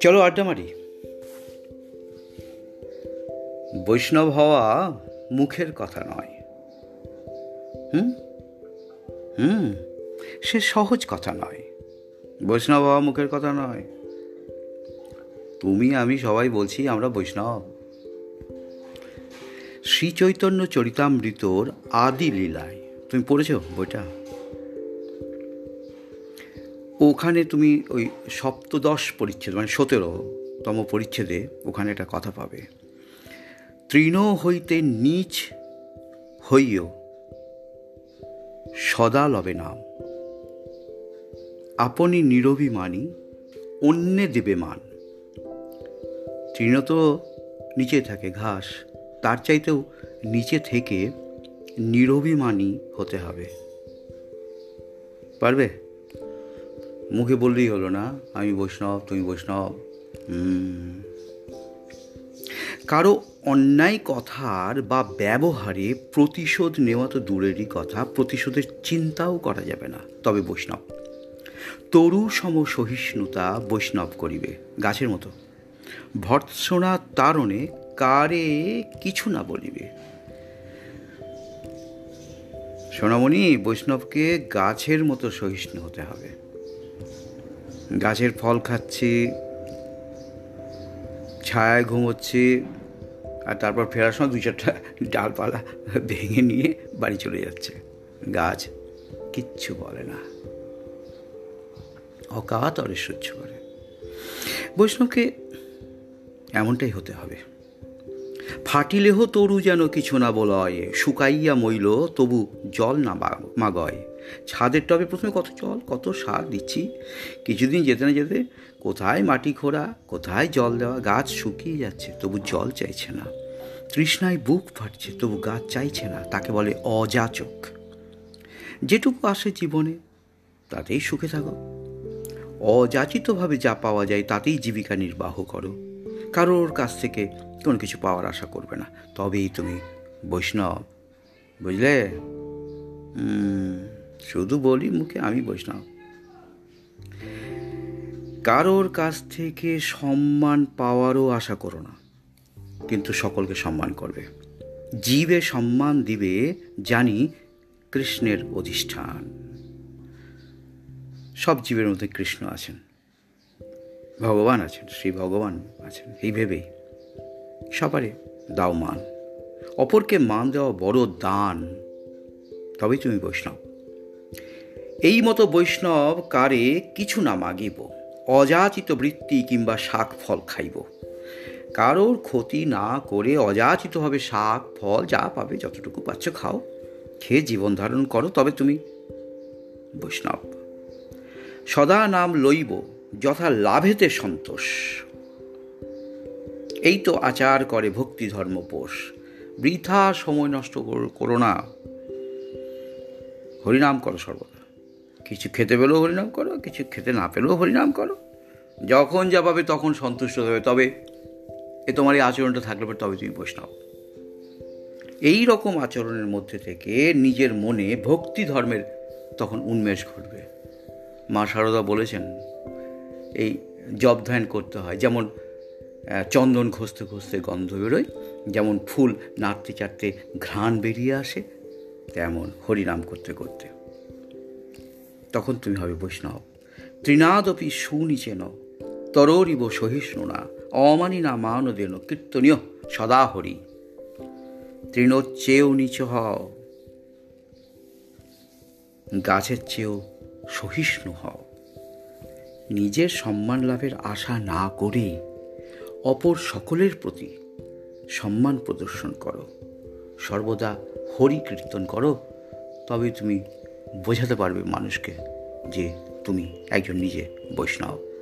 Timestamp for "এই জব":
223.34-224.18